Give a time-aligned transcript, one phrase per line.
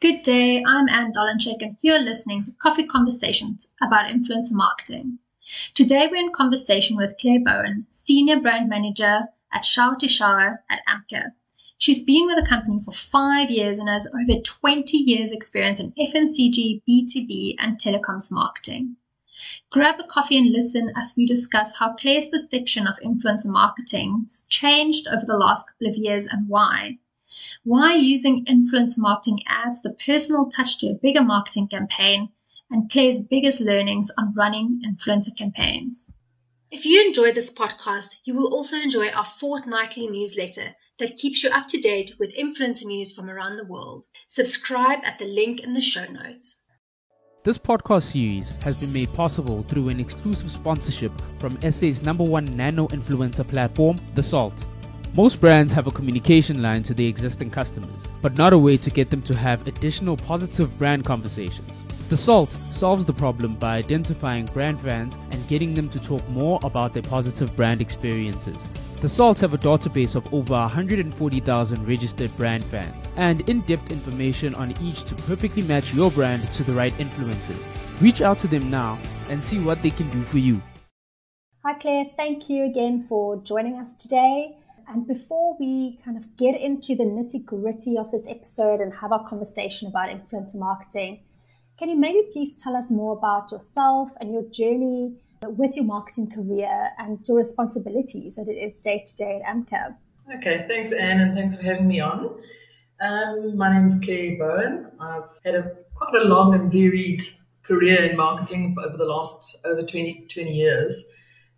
[0.00, 5.18] Good day, I'm Anne Dolanchek, and you're listening to Coffee Conversations about influencer marketing.
[5.74, 10.80] Today we're in conversation with Claire Bowen, Senior Brand Manager at Shower to Shower at
[10.88, 11.32] Amka.
[11.76, 15.92] She's been with the company for five years and has over 20 years experience in
[15.92, 18.96] FMCG, B2B, and telecoms marketing.
[19.68, 24.46] Grab a coffee and listen as we discuss how Claire's perception of influencer marketing has
[24.48, 26.96] changed over the last couple of years and why.
[27.64, 32.30] Why using influence marketing adds the personal touch to a bigger marketing campaign
[32.70, 36.12] and Claire's biggest learnings on running influencer campaigns.
[36.70, 41.50] If you enjoy this podcast, you will also enjoy our fortnightly newsletter that keeps you
[41.50, 44.06] up to date with influencer news from around the world.
[44.28, 46.62] Subscribe at the link in the show notes.
[47.42, 52.56] This podcast series has been made possible through an exclusive sponsorship from SA's number one
[52.56, 54.64] nano influencer platform, The Salt.
[55.14, 58.90] Most brands have a communication line to their existing customers, but not a way to
[58.92, 61.82] get them to have additional positive brand conversations.
[62.08, 66.60] The Salt solves the problem by identifying brand fans and getting them to talk more
[66.62, 68.56] about their positive brand experiences.
[69.00, 74.54] The Salt have a database of over 140,000 registered brand fans and in depth information
[74.54, 77.68] on each to perfectly match your brand to the right influencers.
[78.00, 78.96] Reach out to them now
[79.28, 80.62] and see what they can do for you.
[81.64, 82.06] Hi, Claire.
[82.16, 84.56] Thank you again for joining us today.
[84.90, 89.12] And before we kind of get into the nitty gritty of this episode and have
[89.12, 91.20] our conversation about influencer marketing,
[91.78, 96.28] can you maybe please tell us more about yourself and your journey with your marketing
[96.28, 99.94] career and your responsibilities that it is day to day at Amka?
[100.36, 102.34] Okay, thanks, Anne, and thanks for having me on.
[103.00, 104.90] Um, my name is Claire Bowen.
[104.98, 107.22] I've had a quite a long and varied
[107.62, 111.04] career in marketing over the last over 20, 20 years.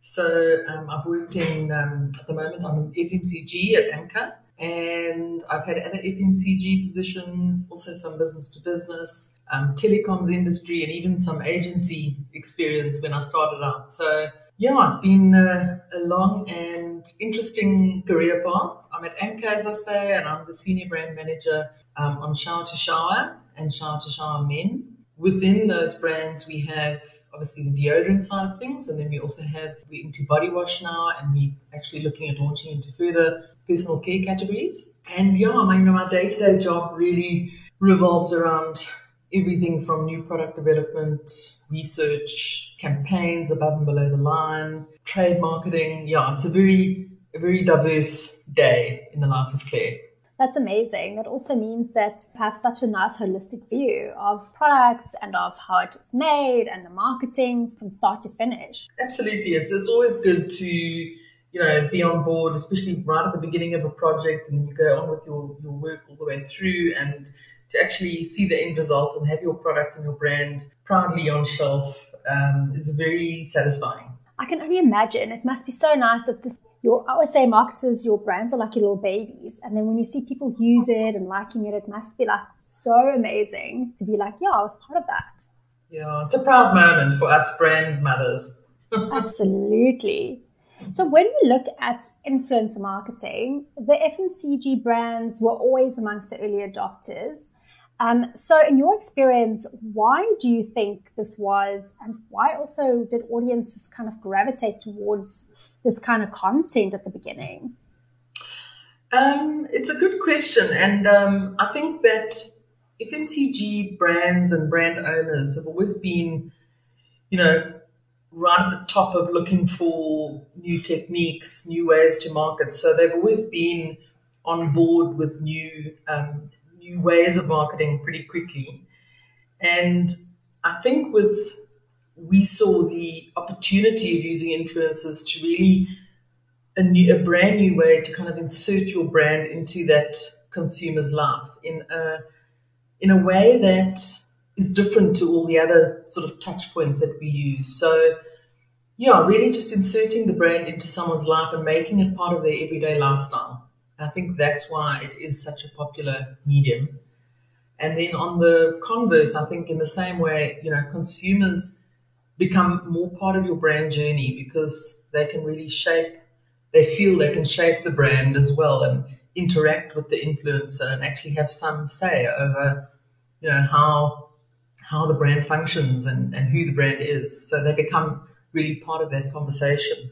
[0.02, 5.42] So um, I've worked in, um, at the moment, I'm in FMCG at Amka, and
[5.48, 11.20] I've had other FMCG positions, also some business to business, um, telecoms industry, and even
[11.20, 13.92] some agency experience when I started out.
[13.92, 14.26] So
[14.58, 18.78] yeah, it's been a, a long and interesting career path.
[18.92, 22.66] I'm at Amka, as I say, and I'm the senior brand manager um, on Shower
[22.66, 24.96] to Shower and Shower to Shower Men.
[25.16, 27.02] Within those brands, we have
[27.32, 30.82] obviously the deodorant side of things, and then we also have we're into body wash
[30.82, 34.90] now, and we're actually looking at launching into further personal care categories.
[35.16, 38.86] And yeah, I mean, my day to day job really revolves around
[39.34, 41.30] everything from new product development,
[41.70, 46.06] research, campaigns above and below the line, trade marketing.
[46.06, 49.96] Yeah, it's a very a very diverse day in the life of Claire.
[50.42, 51.14] That's amazing.
[51.14, 55.52] That also means that you have such a nice holistic view of products and of
[55.68, 58.88] how it was made and the marketing from start to finish.
[58.98, 59.52] Absolutely.
[59.52, 61.16] It's, it's always good to, you
[61.54, 65.00] know, be on board, especially right at the beginning of a project and you go
[65.00, 67.30] on with your, your work all the way through and
[67.70, 71.44] to actually see the end results and have your product and your brand proudly on
[71.44, 71.96] shelf
[72.28, 74.08] um, is very satisfying.
[74.40, 75.30] I can only imagine.
[75.30, 78.58] It must be so nice that this your I always say marketers, your brands are
[78.58, 79.58] like your little babies.
[79.62, 82.40] And then when you see people use it and liking it, it must be like
[82.68, 85.44] so amazing to be like, yeah, I was part of that.
[85.90, 88.58] Yeah, it's a proud moment for us brand mothers.
[89.12, 90.42] Absolutely.
[90.94, 96.66] So when we look at influencer marketing, the FMCG brands were always amongst the early
[96.68, 97.36] adopters.
[98.00, 103.22] Um, so in your experience, why do you think this was, and why also did
[103.30, 105.46] audiences kind of gravitate towards
[105.84, 107.74] this kind of content at the beginning?
[109.12, 110.72] Um, it's a good question.
[110.72, 112.34] And um, I think that
[113.00, 116.52] FMCG brands and brand owners have always been,
[117.30, 117.72] you know,
[118.30, 122.74] right at the top of looking for new techniques, new ways to market.
[122.74, 123.98] So they've always been
[124.44, 128.82] on board with new um, new ways of marketing pretty quickly.
[129.60, 130.10] And
[130.64, 131.36] I think with
[132.28, 135.88] we saw the opportunity of using influencers to really
[136.76, 140.16] a new, a brand new way to kind of insert your brand into that
[140.50, 142.18] consumer's life in a
[143.00, 144.00] in a way that
[144.56, 147.78] is different to all the other sort of touch points that we use.
[147.78, 148.16] So,
[148.96, 152.54] yeah, really just inserting the brand into someone's life and making it part of their
[152.62, 153.66] everyday lifestyle.
[153.98, 156.98] I think that's why it is such a popular medium.
[157.78, 161.80] And then on the converse, I think in the same way, you know, consumers
[162.38, 166.14] become more part of your brand journey because they can really shape,
[166.72, 171.04] they feel they can shape the brand as well and interact with the influencer and
[171.04, 172.88] actually have some say over,
[173.40, 174.28] you know, how
[174.82, 177.48] how the brand functions and, and who the brand is.
[177.48, 180.10] So they become really part of that conversation.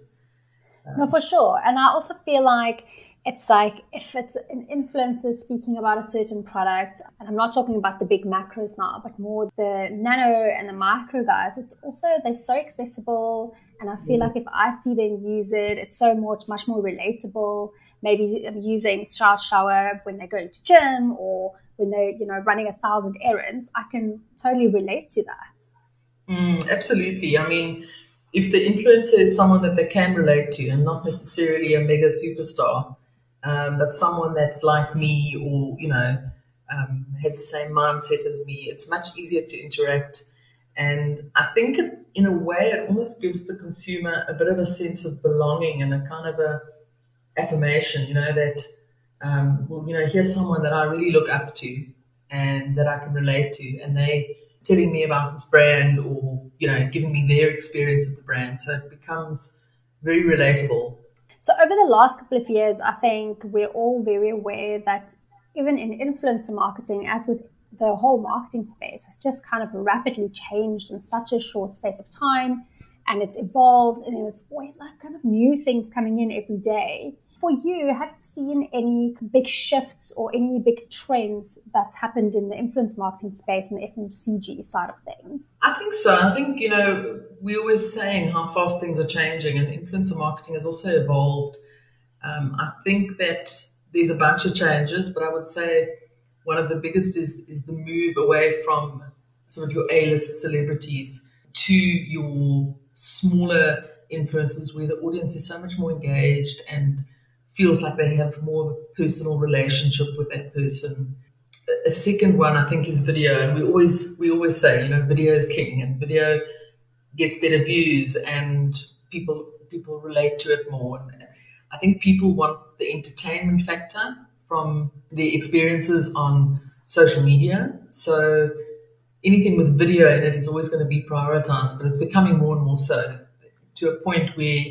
[0.96, 1.60] No, for sure.
[1.64, 2.84] And I also feel like
[3.26, 7.76] it's like if it's an influencer speaking about a certain product, and I'm not talking
[7.76, 12.06] about the big macros now, but more the nano and the micro guys, it's also,
[12.24, 13.54] they're so accessible.
[13.80, 14.20] And I feel mm.
[14.20, 17.72] like if I see them use it, it's so much, much more relatable.
[18.02, 22.68] Maybe using Shout Shower when they're going to gym or when they're, you know, running
[22.68, 26.34] a thousand errands, I can totally relate to that.
[26.34, 27.36] Mm, absolutely.
[27.36, 27.86] I mean,
[28.32, 32.06] if the influencer is someone that they can relate to and not necessarily a mega
[32.06, 32.96] superstar,
[33.42, 36.18] um, but someone that's like me or, you know,
[36.72, 40.24] um, has the same mindset as me, it's much easier to interact.
[40.76, 44.58] And I think it, in a way, it almost gives the consumer a bit of
[44.58, 46.60] a sense of belonging and a kind of a
[47.36, 48.62] affirmation, you know, that,
[49.22, 51.86] um, well, you know, here's someone that I really look up to
[52.30, 53.80] and that I can relate to.
[53.80, 58.16] And they telling me about this brand or, you know, giving me their experience of
[58.16, 58.60] the brand.
[58.60, 59.56] So it becomes
[60.02, 60.96] very relatable
[61.40, 65.16] so over the last couple of years, I think we're all very aware that
[65.56, 67.40] even in influencer marketing, as with
[67.78, 71.98] the whole marketing space, has just kind of rapidly changed in such a short space
[71.98, 72.66] of time.
[73.08, 77.16] And it's evolved, and there's always like kind of new things coming in every day
[77.40, 82.50] for you, have you seen any big shifts or any big trends that's happened in
[82.50, 85.42] the influence marketing space and the FMCG side of things?
[85.62, 86.14] I think so.
[86.14, 90.54] I think, you know, we're always saying how fast things are changing, and influencer marketing
[90.54, 91.56] has also evolved.
[92.22, 93.50] Um, I think that
[93.92, 95.88] there's a bunch of changes, but I would say
[96.44, 99.02] one of the biggest is, is the move away from
[99.46, 105.58] some of your A list celebrities to your smaller influencers where the audience is so
[105.58, 107.00] much more engaged and
[107.56, 111.16] feels like they have more of a personal relationship with that person.
[111.86, 115.02] A second one, I think, is video, and we always we always say, you know,
[115.02, 116.40] video is king, and video
[117.16, 118.74] gets better views, and
[119.10, 120.98] people people relate to it more.
[120.98, 121.26] And
[121.72, 124.16] I think people want the entertainment factor
[124.48, 127.78] from the experiences on social media.
[127.88, 128.50] So
[129.22, 132.56] anything with video in it is always going to be prioritized, but it's becoming more
[132.56, 133.18] and more so
[133.76, 134.64] to a point where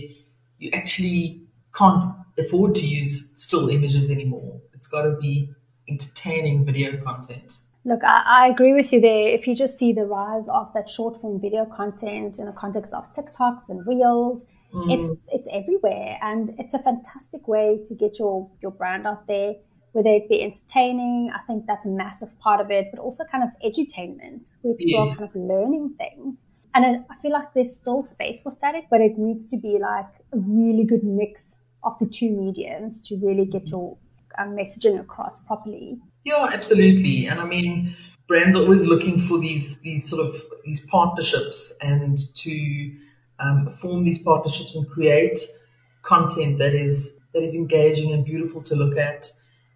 [0.57, 1.41] you actually
[1.73, 2.03] can't
[2.39, 4.59] afford to use still images anymore.
[4.73, 5.49] It's got to be
[5.87, 7.53] entertaining video content.
[7.85, 9.29] Look, I, I, agree with you there.
[9.29, 12.93] If you just see the rise of that short form video content in the context
[12.93, 14.43] of TikToks and Reels,
[14.73, 14.91] mm.
[14.91, 19.55] it's it's everywhere, and it's a fantastic way to get your your brand out there.
[19.93, 23.43] Whether it be entertaining, I think that's a massive part of it, but also kind
[23.43, 25.15] of edutainment, where people yes.
[25.15, 26.37] are kind of learning things.
[26.75, 30.05] And I feel like there's still space for static, but it needs to be like
[30.31, 33.97] a really good mix of the two mediums to really get your
[34.37, 35.97] um, messaging across properly.
[36.23, 37.27] Yeah, absolutely.
[37.27, 37.95] And I mean,
[38.27, 42.91] brands are always looking for these these sort of these partnerships and to
[43.39, 45.39] um, form these partnerships and create
[46.03, 49.31] content that is that is engaging and beautiful to look at.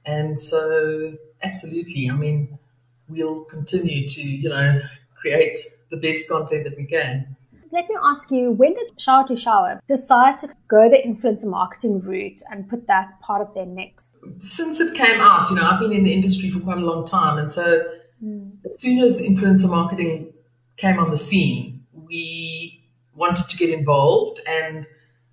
[0.06, 1.14] And so,
[1.44, 2.60] absolutely, I mean,
[3.08, 4.82] we'll continue to you know
[5.16, 5.60] create
[5.90, 7.36] the best content that we can.
[7.74, 12.02] Let me ask you, when did Shower to Shower decide to go the influencer marketing
[12.02, 14.04] route and put that part of their mix?
[14.38, 17.04] Since it came out, you know, I've been in the industry for quite a long
[17.04, 17.40] time.
[17.40, 17.84] And so
[18.24, 18.52] mm.
[18.64, 20.32] as soon as influencer marketing
[20.78, 22.86] came on the scene, we
[23.16, 24.40] wanted to get involved.
[24.46, 24.86] And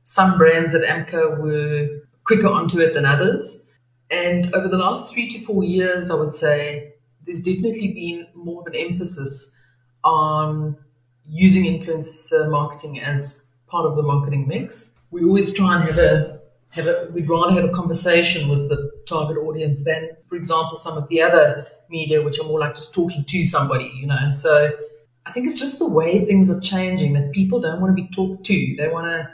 [0.04, 1.88] some brands at Amka were
[2.24, 3.64] quicker onto it than others.
[4.10, 6.94] And over the last three to four years, I would say
[7.26, 9.50] there's definitely been more of an emphasis
[10.04, 10.78] on
[11.28, 14.94] using influencer marketing as part of the marketing mix.
[15.10, 18.92] We always try and have a have a we'd rather have a conversation with the
[19.06, 22.94] target audience than, for example, some of the other media which are more like just
[22.94, 24.30] talking to somebody, you know.
[24.30, 24.70] So
[25.26, 28.08] I think it's just the way things are changing that people don't want to be
[28.14, 28.76] talked to.
[28.76, 29.28] They want to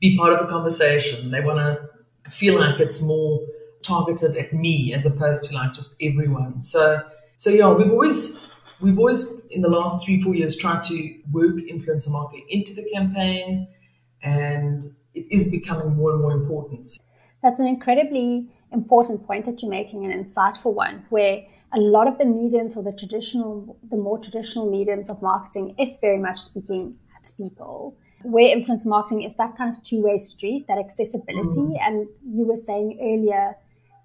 [0.00, 1.30] be part of the conversation.
[1.30, 3.40] They want to feel like it's more
[3.82, 6.62] targeted at me as opposed to like just everyone.
[6.62, 7.02] So
[7.36, 8.36] so yeah, we've always
[8.80, 12.84] we've always, in the last three, four years, tried to work influencer marketing into the
[12.92, 13.68] campaign,
[14.22, 14.82] and
[15.14, 16.88] it is becoming more and more important.
[17.42, 21.42] That's an incredibly important point that you're making, an insightful one, where
[21.72, 25.98] a lot of the mediums or the traditional, the more traditional mediums of marketing is
[26.00, 27.96] very much speaking at people.
[28.22, 31.60] Where influence marketing is that kind of two-way street, that accessibility.
[31.60, 31.78] Mm.
[31.80, 33.56] And you were saying earlier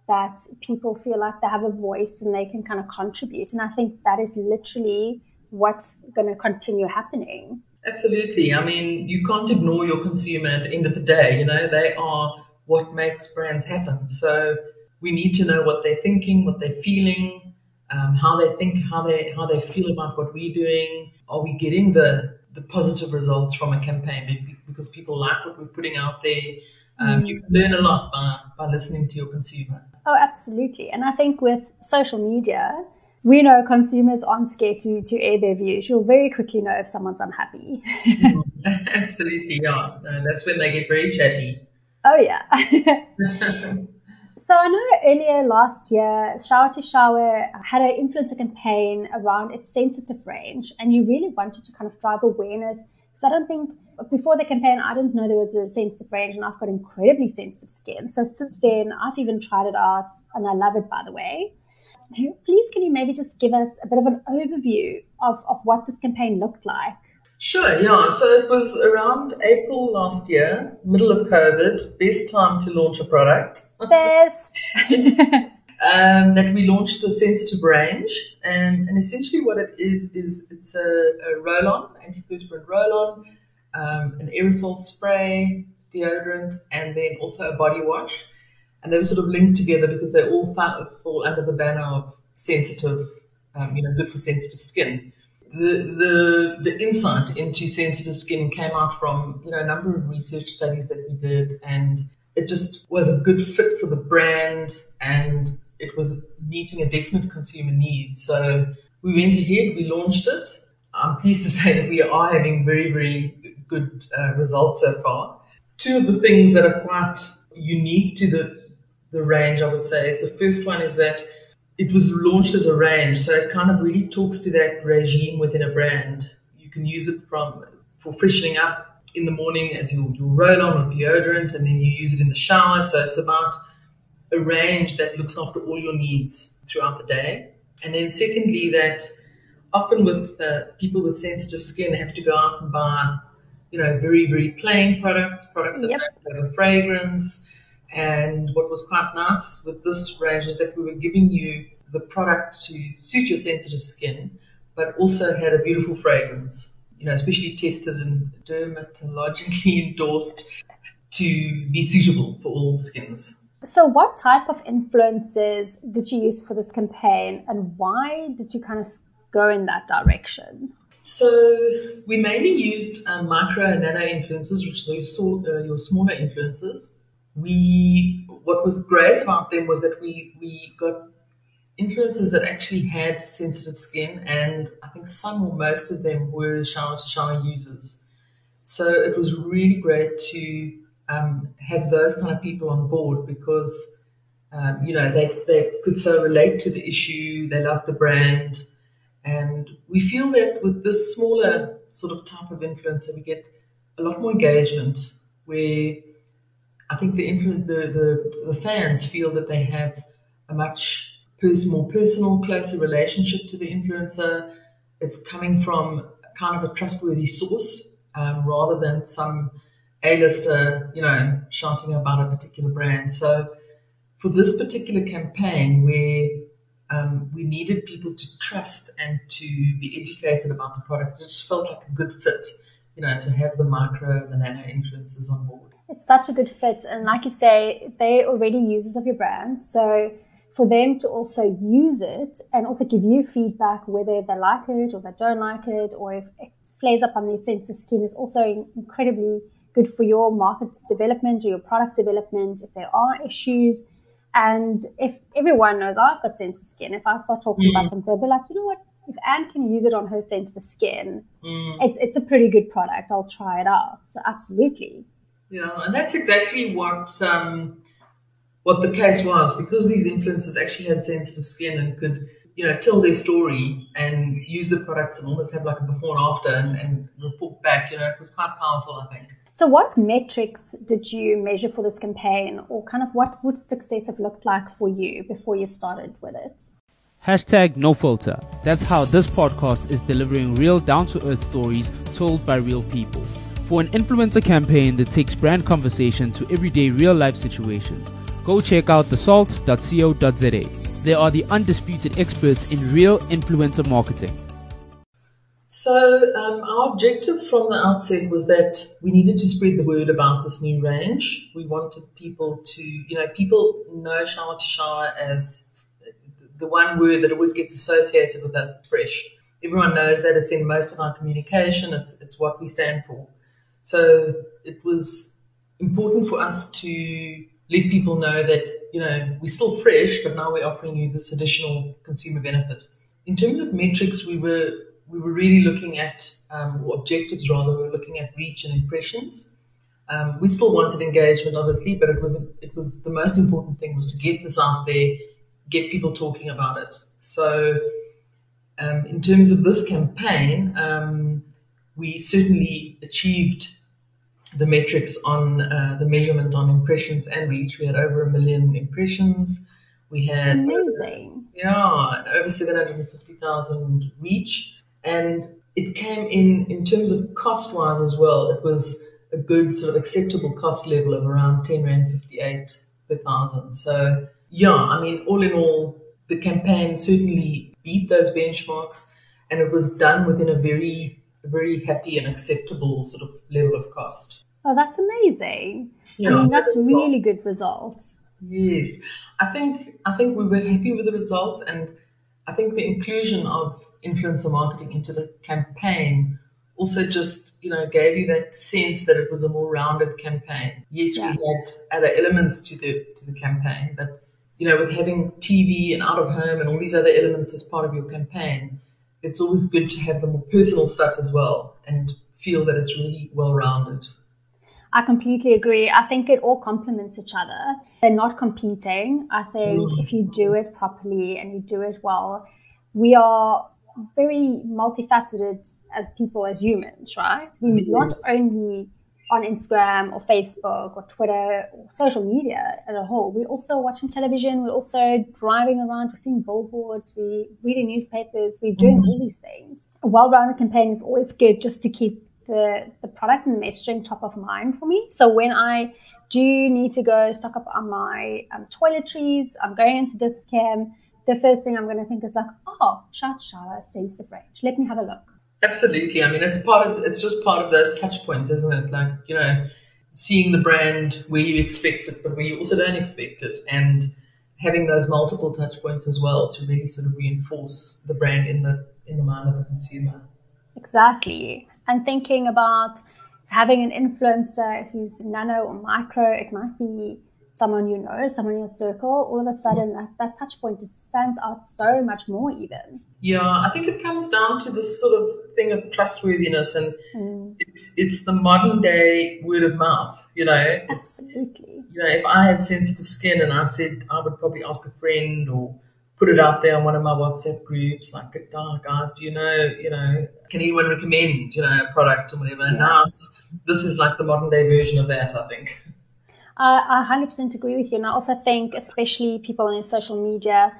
[0.07, 3.53] that people feel like they have a voice and they can kind of contribute.
[3.53, 7.61] And I think that is literally what's going to continue happening.
[7.85, 8.53] Absolutely.
[8.53, 11.39] I mean, you can't ignore your consumer at the end of the day.
[11.39, 14.07] You know, they are what makes brands happen.
[14.07, 14.55] So
[15.01, 17.53] we need to know what they're thinking, what they're feeling,
[17.89, 21.11] um, how they think, how they how they feel about what we're doing.
[21.29, 25.65] Are we getting the the positive results from a campaign because people like what we're
[25.65, 26.41] putting out there?
[26.99, 27.27] Um, mm.
[27.27, 29.81] You can learn a lot by, by listening to your consumer.
[30.05, 30.89] Oh, absolutely.
[30.91, 32.83] And I think with social media,
[33.23, 35.89] we know consumers aren't scared to, to air their views.
[35.89, 37.83] You'll very quickly know if someone's unhappy.
[38.05, 38.43] mm,
[38.93, 39.97] absolutely, yeah.
[40.03, 41.59] No, that's when they get very chatty.
[42.05, 42.43] Oh, yeah.
[44.37, 49.71] so I know earlier last year, Shower to Shower had an influencer campaign around its
[49.73, 52.81] sensitive range, and you really wanted to kind of drive awareness.
[53.11, 53.71] Because I don't think
[54.09, 57.27] before the campaign, I didn't know there was a sensitive range, and I've got incredibly
[57.27, 58.07] sensitive skin.
[58.07, 61.51] So since then, I've even tried it out, and I love it, by the way.
[62.13, 65.85] Please, can you maybe just give us a bit of an overview of, of what
[65.85, 66.95] this campaign looked like?
[67.37, 68.09] Sure, yeah.
[68.09, 73.05] So it was around April last year, middle of COVID, best time to launch a
[73.05, 73.61] product.
[73.89, 74.59] Best.
[74.89, 78.11] um, that we launched the sensitive range.
[78.43, 83.23] And, and essentially what it is, is it's a, a roll-on, antiperspirant roll-on,
[83.73, 88.25] um, an aerosol spray, deodorant, and then also a body wash
[88.83, 90.53] and they were sort of linked together because they all
[91.03, 93.07] fall under the banner of sensitive,
[93.55, 95.11] um, you know, good for sensitive skin.
[95.51, 100.07] The, the the insight into sensitive skin came out from you know a number of
[100.07, 101.99] research studies that we did, and
[102.35, 107.31] it just was a good fit for the brand, and it was meeting a definite
[107.31, 108.17] consumer need.
[108.17, 108.67] So
[109.01, 110.47] we went ahead, we launched it.
[110.93, 113.35] I'm pleased to say that we are having very very
[113.67, 115.41] good uh, results so far.
[115.77, 117.17] Two of the things that are quite
[117.55, 118.58] unique to the
[119.11, 121.21] the range, I would say, is the first one is that
[121.77, 125.39] it was launched as a range, so it kind of really talks to that regime
[125.39, 126.29] within a brand.
[126.57, 127.65] You can use it from
[127.97, 131.79] for freshening up in the morning as your, your roll on or deodorant, and then
[131.79, 132.81] you use it in the shower.
[132.81, 133.55] So it's about
[134.31, 137.51] a range that looks after all your needs throughout the day.
[137.83, 139.01] And then secondly, that
[139.73, 143.17] often with uh, people with sensitive skin have to go out and buy,
[143.71, 146.01] you know, very very plain products, products that yep.
[146.25, 147.45] don't have a fragrance
[147.93, 151.99] and what was quite nice with this range was that we were giving you the
[151.99, 154.29] product to suit your sensitive skin,
[154.75, 160.45] but also had a beautiful fragrance, you know, especially tested and dermatologically endorsed
[161.11, 163.39] to be suitable for all skins.
[163.65, 168.61] So, what type of influences did you use for this campaign, and why did you
[168.61, 168.91] kind of
[169.31, 170.71] go in that direction?
[171.01, 171.57] So,
[172.07, 176.91] we mainly used um, micro and nano influencers, which are your, uh, your smaller influencers
[177.41, 181.07] we what was great about them was that we we got
[181.79, 186.63] influencers that actually had sensitive skin, and I think some or most of them were
[186.63, 187.99] shower to shower users.
[188.63, 190.77] So it was really great to
[191.09, 193.99] um, have those kind of people on board because
[194.51, 198.63] um, you know they they could so relate to the issue, they love the brand,
[199.23, 203.45] and we feel that with this smaller sort of type of influencer, we get
[203.97, 205.13] a lot more engagement
[205.45, 205.95] where
[206.89, 210.03] I think the, the, the, the fans feel that they have
[210.49, 214.55] a much pers- more personal, closer relationship to the influencer.
[214.99, 219.51] It's coming from kind of a trustworthy source um, rather than some
[220.03, 223.11] A-lister, you know, shouting about a particular brand.
[223.11, 223.55] So
[224.17, 226.29] for this particular campaign where
[226.89, 229.45] um, we needed people to trust and to
[229.79, 232.47] be educated about the product, it just felt like a good fit,
[232.95, 236.55] you know, to have the micro, the nano influencers on board it's such a good
[236.61, 236.85] fit.
[236.87, 239.63] And like you say, they're already users of your brand.
[239.63, 240.11] So
[240.55, 244.93] for them to also use it and also give you feedback whether they like it
[244.93, 248.03] or they don't like it or if it plays up on their sense of skin
[248.03, 249.39] is also incredibly
[249.73, 253.85] good for your market development or your product development if there are issues.
[254.33, 257.71] And if everyone knows I've got sensitive skin, if I start talking mm.
[257.71, 258.77] about something, they'll be like, you know what?
[259.07, 261.77] If Anne can use it on her sensitive skin, mm.
[261.81, 263.11] it's it's a pretty good product.
[263.11, 263.99] I'll try it out.
[264.07, 265.05] So absolutely.
[265.49, 267.81] Yeah, and that's exactly what um,
[268.63, 272.77] what the case was because these influencers actually had sensitive skin and could you know
[272.77, 276.49] tell their story and use the products and almost have like a before and after
[276.49, 277.91] and, and report back.
[277.91, 279.29] You know, it was quite powerful, I think.
[279.53, 284.07] So, what metrics did you measure for this campaign, or kind of what would success
[284.07, 286.63] have looked like for you before you started with it?
[287.25, 288.39] Hashtag no filter.
[288.63, 293.25] That's how this podcast is delivering real down to earth stories told by real people.
[293.69, 298.09] For an influencer campaign that takes brand conversation to everyday real life situations,
[298.43, 301.03] go check out thesalt.co.za.
[301.03, 304.35] They are the undisputed experts in real influencer marketing.
[305.67, 305.95] So,
[306.33, 310.41] um, our objective from the outset was that we needed to spread the word about
[310.41, 311.51] this new range.
[311.53, 315.67] We wanted people to, you know, people know shower to shower as
[316.57, 319.23] the one word that always gets associated with us fresh.
[319.63, 323.27] Everyone knows that it's in most of our communication, it's, it's what we stand for.
[323.89, 325.33] So it was
[325.79, 330.51] important for us to let people know that, you know, we're still fresh, but now
[330.53, 332.83] we're offering you this additional consumer benefit.
[333.25, 334.69] In terms of metrics, we were
[335.07, 337.75] we were really looking at um, objectives rather.
[337.75, 339.49] We were looking at reach and impressions.
[340.07, 343.95] Um, we still wanted engagement, obviously, but it was it was the most important thing
[343.95, 345.15] was to get this out there,
[345.71, 346.95] get people talking about it.
[347.17, 347.79] So,
[348.77, 351.43] um, in terms of this campaign, um,
[351.95, 353.69] we certainly achieved
[354.57, 357.79] the metrics on uh, the measurement on impressions and reach.
[357.79, 359.65] We had over a million impressions.
[360.09, 365.43] We had amazing, yeah, over seven hundred and fifty thousand reach, and
[365.75, 368.49] it came in in terms of cost wise as well.
[368.49, 372.83] It was a good sort of acceptable cost level of around ten rand fifty eight
[373.07, 373.73] per thousand.
[373.73, 379.05] So yeah, I mean, all in all, the campaign certainly beat those benchmarks,
[379.51, 381.18] and it was done within a very
[381.49, 384.43] very happy and acceptable sort of level of cost.
[384.65, 385.91] Oh, that's amazing.
[386.17, 388.17] Yeah, I mean, that's really good results.
[388.47, 388.99] Yes.
[389.39, 391.89] I think I think we were happy with the results and
[392.47, 396.39] I think the inclusion of influencer marketing into the campaign
[396.79, 400.85] also just, you know, gave you that sense that it was a more rounded campaign.
[400.91, 401.31] Yes, yeah.
[401.31, 404.23] we had other elements to the to the campaign, but
[404.57, 407.63] you know, with having TV and out of home and all these other elements as
[407.63, 408.79] part of your campaign,
[409.21, 412.11] it's always good to have the more personal stuff as well and
[412.41, 414.05] feel that it's really well rounded.
[414.91, 415.89] I completely agree.
[415.89, 417.75] I think it all complements each other.
[418.01, 419.27] They're not competing.
[419.31, 420.03] I think mm.
[420.03, 422.47] if you do it properly and you do it well,
[422.93, 423.69] we are
[424.15, 427.49] very multifaceted as people, as humans, right?
[427.61, 428.89] we're not only
[429.31, 433.31] on Instagram or Facebook or Twitter or social media as a whole.
[433.31, 434.63] We're also watching television.
[434.63, 436.07] We're also driving around.
[436.07, 437.13] We're seeing billboards.
[437.15, 438.57] We're reading newspapers.
[438.61, 439.09] We're doing mm-hmm.
[439.09, 439.85] all these things.
[440.01, 444.03] A well-rounded campaign is always good just to keep the, the product and the messaging
[444.03, 445.07] top of mind for me.
[445.11, 445.93] So when I
[446.29, 450.93] do need to go stock up on my um, toiletries, I'm going into Dis-Chem,
[451.27, 454.59] the first thing I'm going to think is like, oh, Shout Shower says the range.
[454.63, 455.28] Let me have a look.
[455.61, 456.23] Absolutely.
[456.23, 458.91] I mean, it's part of it's just part of those touch points, isn't it?
[458.91, 459.67] Like you know,
[460.13, 464.03] seeing the brand where you expect it, but where you also don't expect it, and
[464.59, 468.63] having those multiple touch points as well to really sort of reinforce the brand in
[468.63, 470.21] the in the mind of the consumer.
[470.75, 471.67] Exactly.
[471.87, 472.99] And thinking about
[473.47, 477.19] having an influencer who's nano or micro, it might be
[477.59, 480.79] someone you know, someone in your circle, all of a sudden that, that touch point
[480.79, 483.01] just stands out so much more even.
[483.19, 487.55] Yeah, I think it comes down to this sort of thing of trustworthiness and mm.
[487.59, 490.79] it's it's the modern day word of mouth, you know.
[490.89, 491.83] Absolutely.
[491.93, 494.91] You know, if I had sensitive skin and I said I would probably ask a
[494.91, 495.75] friend or
[496.17, 499.31] put it out there on one of my WhatsApp groups, like, oh, guys, do you
[499.31, 502.63] know, you know, can anyone recommend, you know, a product or whatever?
[502.63, 502.77] Yeah.
[502.77, 503.03] Now
[503.67, 505.69] this is like the modern day version of that, I think.
[506.59, 507.97] Uh, I 100% agree with you.
[507.97, 510.73] And I also think, especially people on social media,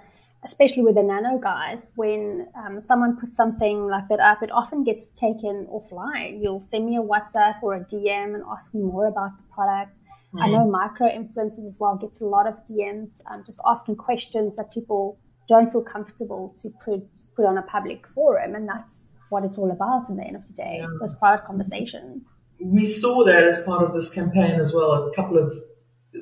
[0.43, 4.83] especially with the nano guys, when um, someone puts something like that up, it often
[4.83, 6.41] gets taken offline.
[6.41, 9.97] You'll send me a WhatsApp or a DM and ask me more about the product.
[10.33, 10.43] Mm-hmm.
[10.43, 14.57] I know micro influencers as well gets a lot of DMs, um, just asking questions
[14.57, 17.01] that people don't feel comfortable to put
[17.35, 20.09] put on a public forum, and that's what it's all about.
[20.09, 20.87] In the end of the day, yeah.
[20.99, 22.25] those private conversations.
[22.59, 24.91] We saw that as part of this campaign as well.
[25.07, 25.57] A couple of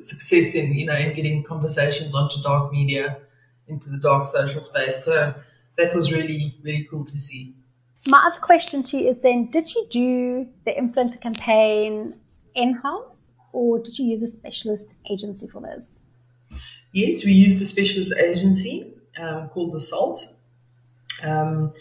[0.04, 3.18] success in you know in getting conversations onto dark media
[3.66, 5.04] into the dark social space.
[5.04, 5.34] So
[5.76, 7.54] that was really really cool to see.
[8.06, 12.14] My other question to you is then: Did you do the influencer campaign
[12.54, 13.22] in house,
[13.52, 16.00] or did you use a specialist agency for this?
[16.92, 20.24] Yes, we used a specialist agency um, called the Salt.
[21.22, 21.72] Um,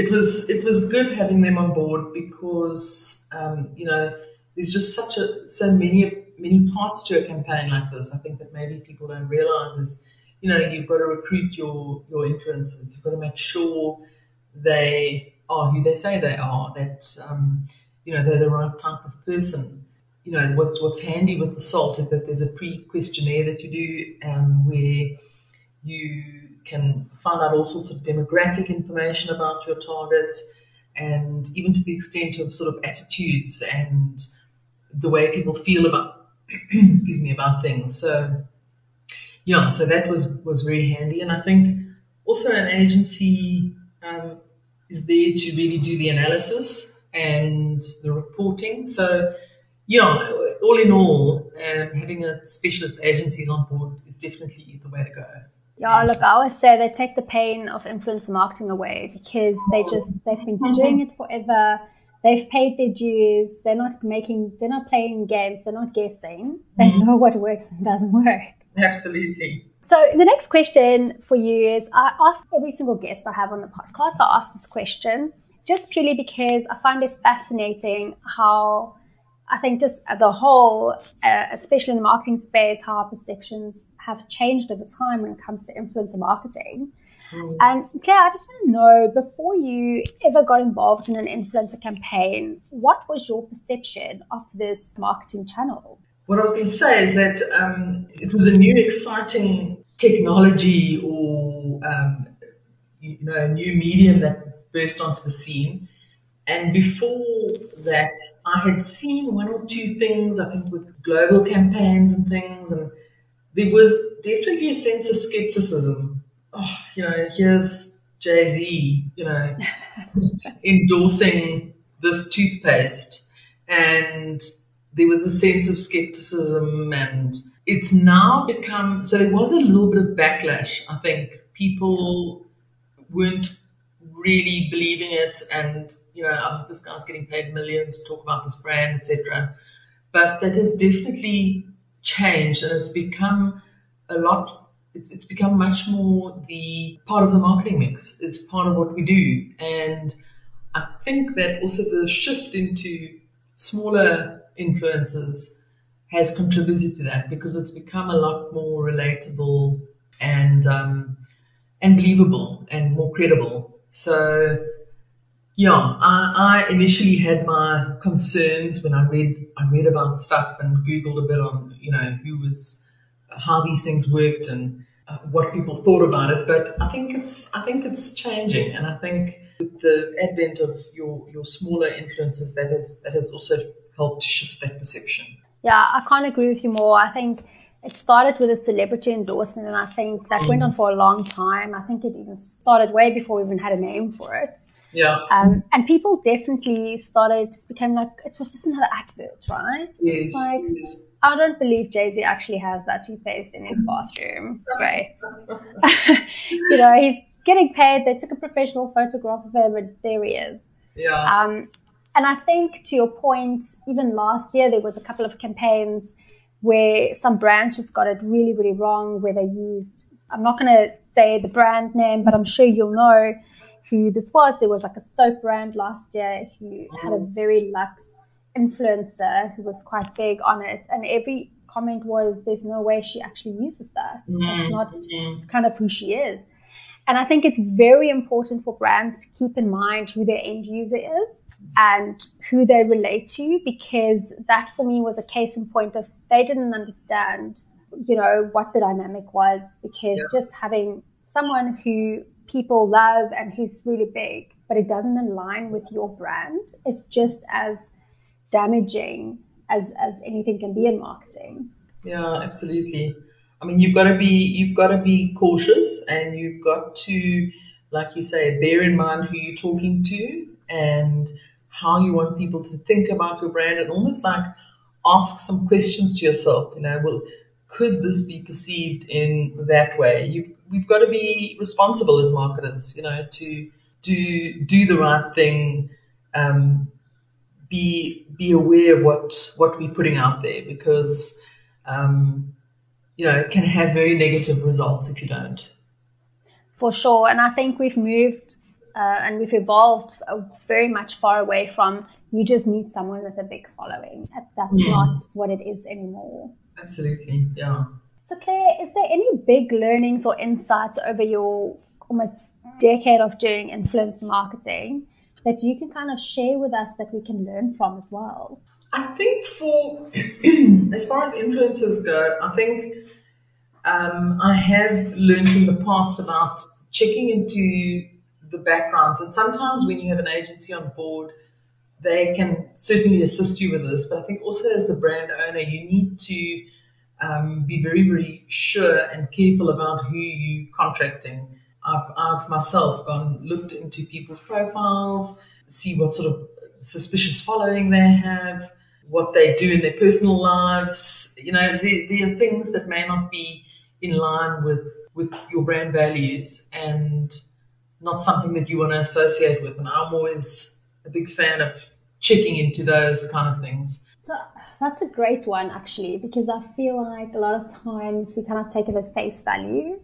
[0.00, 4.16] it was it was good having them on board because um, you know
[4.54, 8.10] there's just such a so many many parts to a campaign like this.
[8.12, 10.00] I think that maybe people don't realize is,
[10.40, 12.92] you know, you've got to recruit your your influencers.
[12.92, 14.00] You've got to make sure
[14.54, 16.72] they are who they say they are.
[16.74, 17.66] That um,
[18.06, 19.84] you know they're the right type of person.
[20.24, 23.60] You know what's what's handy with the salt is that there's a pre questionnaire that
[23.60, 25.18] you do um, where
[25.82, 30.36] you can find out all sorts of demographic information about your target
[30.96, 34.20] and even to the extent of sort of attitudes and
[34.92, 36.16] the way people feel about
[36.72, 37.98] excuse me, about things.
[37.98, 38.44] So
[39.44, 41.78] yeah, so that was was very handy, and I think
[42.24, 44.38] also an agency um,
[44.88, 48.86] is there to really do the analysis and the reporting.
[48.86, 49.34] So
[49.86, 55.04] yeah, all in all, um, having a specialist agencies on board is definitely the way
[55.04, 55.26] to go.
[55.80, 59.82] Yeah, look, I always say they take the pain of influencer marketing away because they
[59.84, 61.80] just they've been doing it forever
[62.22, 63.50] they've paid their dues.
[63.64, 65.60] They're not making, they're not playing games.
[65.64, 66.60] They're not guessing.
[66.78, 67.06] They mm.
[67.06, 68.42] know what works and doesn't work.
[68.76, 69.66] Absolutely.
[69.82, 73.62] So the next question for you is I ask every single guest I have on
[73.62, 75.32] the podcast, I ask this question
[75.66, 78.96] just purely because I find it fascinating how
[79.50, 83.74] I think just as a whole, uh, especially in the marketing space, how our perceptions
[84.04, 86.92] have changed over time when it comes to influencer marketing.
[87.32, 87.56] Mm.
[87.60, 91.80] And Claire, I just want to know before you ever got involved in an influencer
[91.80, 96.00] campaign, what was your perception of this marketing channel?
[96.26, 101.00] What I was going to say is that um, it was a new, exciting technology
[101.04, 102.26] or um,
[103.00, 105.88] you know a new medium that burst onto the scene.
[106.46, 107.24] And before
[107.78, 112.72] that, I had seen one or two things, I think, with global campaigns and things,
[112.72, 112.90] and
[113.54, 116.22] there was definitely a sense of skepticism.
[116.52, 119.56] Oh, you know, here's Jay Z, you know,
[120.64, 123.26] endorsing this toothpaste,
[123.68, 124.40] and
[124.94, 127.36] there was a sense of skepticism, and
[127.66, 129.18] it's now become so.
[129.18, 130.82] There was a little bit of backlash.
[130.88, 132.44] I think people
[133.10, 133.56] weren't
[134.12, 138.44] really believing it, and you know, oh, this guy's getting paid millions to talk about
[138.44, 139.54] this brand, etc.
[140.12, 141.66] But that has definitely
[142.02, 143.62] changed and it's become
[144.08, 144.60] a lot
[144.94, 148.16] it's, it's become much more the part of the marketing mix.
[148.20, 149.46] It's part of what we do.
[149.64, 150.14] And
[150.74, 153.18] i think that also the shift into
[153.56, 155.58] smaller influencers
[156.12, 159.80] has contributed to that because it's become a lot more relatable
[160.20, 161.16] and um,
[161.82, 163.78] and believable and more credible.
[163.90, 164.64] So
[165.56, 170.78] yeah, I, I, initially had my concerns when I read I read about stuff and
[170.86, 172.82] googled a bit on you know who was
[173.38, 176.46] how these things worked and uh, what people thought about it.
[176.46, 180.78] But I think it's I think it's changing, and I think with the advent of
[180.94, 183.56] your your smaller influences, that has that has also
[183.96, 185.26] helped to shift that perception.
[185.62, 186.98] Yeah, I can't agree with you more.
[186.98, 187.44] I think
[187.82, 190.48] it started with a celebrity endorsement, and I think that mm.
[190.48, 191.74] went on for a long time.
[191.74, 194.56] I think it even started way before we even had a name for it.
[194.92, 195.20] Yeah.
[195.30, 199.94] Um, and people definitely started, just became like, it was just another advert, right?
[200.00, 200.32] Yes.
[200.32, 201.02] Like, yes.
[201.22, 204.64] I don't believe Jay Z actually has that toothpaste in his bathroom.
[204.78, 205.16] Great.
[206.50, 208.04] you know, he's getting paid.
[208.06, 210.60] They took a professional photograph of him, and there he is.
[210.96, 211.22] Yeah.
[211.24, 211.68] Um,
[212.14, 216.04] and I think to your point, even last year, there was a couple of campaigns
[216.62, 220.74] where some brands just got it really, really wrong, where they used, I'm not going
[220.74, 223.34] to say the brand name, but I'm sure you'll know
[223.90, 224.54] who this was.
[224.60, 227.34] There was like a soap brand last year who had a mm.
[227.34, 228.08] very luxe
[228.56, 230.84] influencer who was quite big on it.
[230.88, 234.22] And every comment was, there's no way she actually uses that.
[234.28, 234.40] Mm-hmm.
[234.40, 235.46] That's not mm-hmm.
[235.48, 236.40] kind of who she is.
[237.08, 240.66] And I think it's very important for brands to keep in mind who their end
[240.66, 241.36] user is
[241.76, 246.06] and who they relate to, because that for me was a case in point of
[246.30, 247.62] they didn't understand,
[248.06, 250.40] you know, what the dynamic was, because yeah.
[250.40, 255.84] just having someone who people love and who's really big, but it doesn't align with
[255.90, 257.76] your brand, it's just as
[258.50, 261.70] damaging as, as anything can be in marketing.
[262.04, 263.14] Yeah, absolutely.
[263.62, 267.50] I mean, you've got to be you've got to be cautious, and you've got to,
[267.90, 271.30] like you say, bear in mind who you're talking to and
[271.68, 274.44] how you want people to think about your brand, and almost like
[275.04, 276.72] ask some questions to yourself.
[276.74, 277.20] You know, well,
[277.68, 280.26] could this be perceived in that way?
[280.26, 283.70] You've, we've got to be responsible as marketers, you know, to
[284.02, 285.90] do do the right thing,
[286.34, 286.90] um,
[287.68, 291.38] be be aware of what what we're putting out there because
[291.86, 292.54] um,
[293.16, 295.68] you know it can have very negative results if you don't.
[296.78, 298.56] For sure, and I think we've moved
[298.96, 303.38] uh, and we've evolved uh, very much far away from you just need someone with
[303.38, 304.28] a big following.
[304.56, 304.90] That's mm.
[304.90, 306.50] not what it is anymore.
[306.80, 307.84] Absolutely, yeah.
[308.30, 311.76] So, Claire, is there any big learnings or insights over your
[312.08, 312.36] almost
[312.78, 315.08] decade of doing influence marketing
[315.44, 318.62] that you can kind of share with us that we can learn from as well?
[318.92, 320.12] I think for
[320.94, 323.08] as far as influencers go, I think
[323.84, 326.60] um, I have learned in the past about
[326.92, 328.08] checking into
[328.52, 331.32] the backgrounds, and sometimes when you have an agency on board,
[332.00, 334.06] they can certainly assist you with this.
[334.06, 336.64] But I think also as the brand owner, you need to
[337.20, 341.46] um, be very, very sure and careful about who you're contracting.
[341.84, 346.48] I've, I've myself gone looked into people's profiles, see what sort of
[346.80, 348.70] suspicious following they have,
[349.08, 351.34] what they do in their personal lives.
[351.38, 353.64] You know, there, there are things that may not be
[354.02, 357.34] in line with with your brand values and
[358.00, 359.78] not something that you want to associate with.
[359.78, 361.82] And I'm always a big fan of
[362.20, 364.04] checking into those kind of things.
[364.22, 364.34] So
[364.80, 368.64] that's a great one, actually, because I feel like a lot of times we kind
[368.64, 370.00] of take it at face value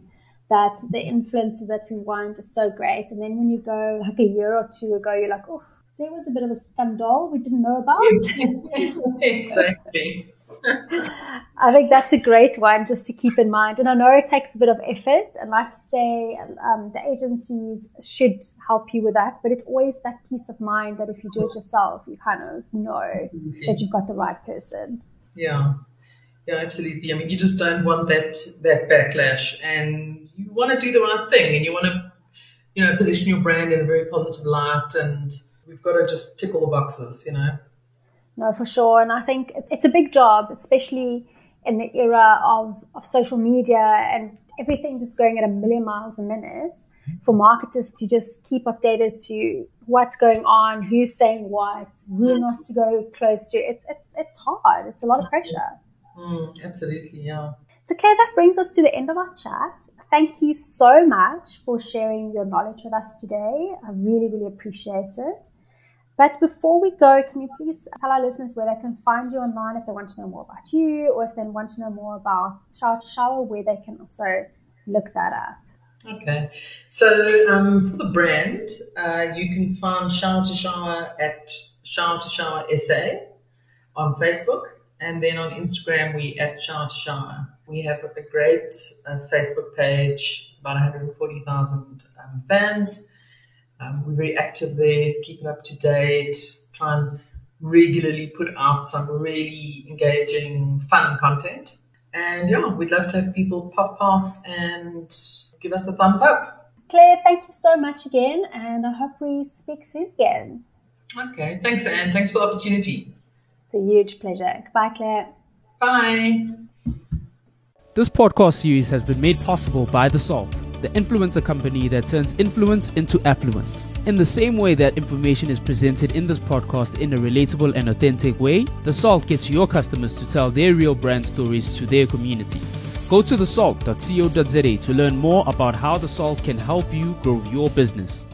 [0.51, 3.07] that the influencer that we want is so great.
[3.11, 5.63] And then when you go like a year or two ago, you're like, oh,
[5.99, 8.03] there was a bit of a scandal we didn't know about.
[9.23, 10.33] exactly.
[11.59, 13.79] I think that's a great one just to keep in mind.
[13.79, 15.35] And I know it takes a bit of effort.
[15.41, 19.41] And like you say, um, the agencies should help you with that.
[19.43, 22.43] But it's always that peace of mind that if you do it yourself, you kind
[22.43, 23.29] of know
[23.67, 25.03] that you've got the right person.
[25.35, 25.75] Yeah.
[26.47, 27.13] Yeah, absolutely.
[27.13, 31.01] I mean, you just don't want that that backlash, and you want to do the
[31.01, 32.13] right thing, and you want to,
[32.77, 35.33] you know, position your brand in a very positive light, and
[35.67, 37.59] we've got to just tick all the boxes, you know.
[38.37, 39.01] No, for sure.
[39.01, 41.27] And I think it's a big job, especially
[41.65, 46.19] in the era of, of social media and everything just going at a million miles
[46.19, 46.81] a minute
[47.25, 52.65] for marketers to just keep updated to what's going on, who's saying what, who not
[52.65, 53.59] to go close to.
[53.59, 54.87] It's, it's, it's hard.
[54.89, 55.71] It's a lot of pressure.
[56.19, 57.53] Mm, absolutely, yeah.
[57.85, 59.89] So, Claire, that brings us to the end of our chat.
[60.11, 63.73] Thank you so much for sharing your knowledge with us today.
[63.85, 65.49] I really, really appreciate it.
[66.17, 69.39] But before we go, can you please tell our listeners where they can find you
[69.39, 71.91] online if they want to know more about you or if they want to know
[71.91, 74.47] more about Shower to Shower, where they can also
[74.87, 75.59] look that up?
[76.09, 76.51] Okay.
[76.89, 81.51] So um, for the brand, uh, you can find Shower to Shower at
[81.83, 83.19] Shower to Shower SA
[83.97, 84.63] on Facebook.
[85.01, 87.47] And then on Instagram, we at Shower to Shower.
[87.67, 88.75] We have a great
[89.07, 93.13] uh, Facebook page, about 140,000 um, fans.
[93.81, 96.37] Um, we're very active there, keep it up to date,
[96.73, 97.21] try and
[97.61, 101.77] regularly put out some really engaging, fun content.
[102.15, 105.15] And yeah, we'd love to have people pop past and
[105.61, 106.73] give us a thumbs up.
[106.89, 110.65] Claire, thank you so much again, and I hope we speak soon again.
[111.19, 112.13] Okay, thanks, Anne.
[112.13, 113.13] Thanks for the opportunity.
[113.67, 114.63] It's a huge pleasure.
[114.65, 115.29] Goodbye, Claire.
[115.81, 116.47] Bye.
[117.95, 120.55] This podcast series has been made possible by The Salt
[120.87, 123.87] the influencer company that turns influence into affluence.
[124.07, 127.89] In the same way that information is presented in this podcast in a relatable and
[127.89, 132.07] authentic way, The Salt gets your customers to tell their real brand stories to their
[132.07, 132.61] community.
[133.09, 137.69] Go to thesalt.co.za to learn more about how The Salt can help you grow your
[137.71, 138.25] business.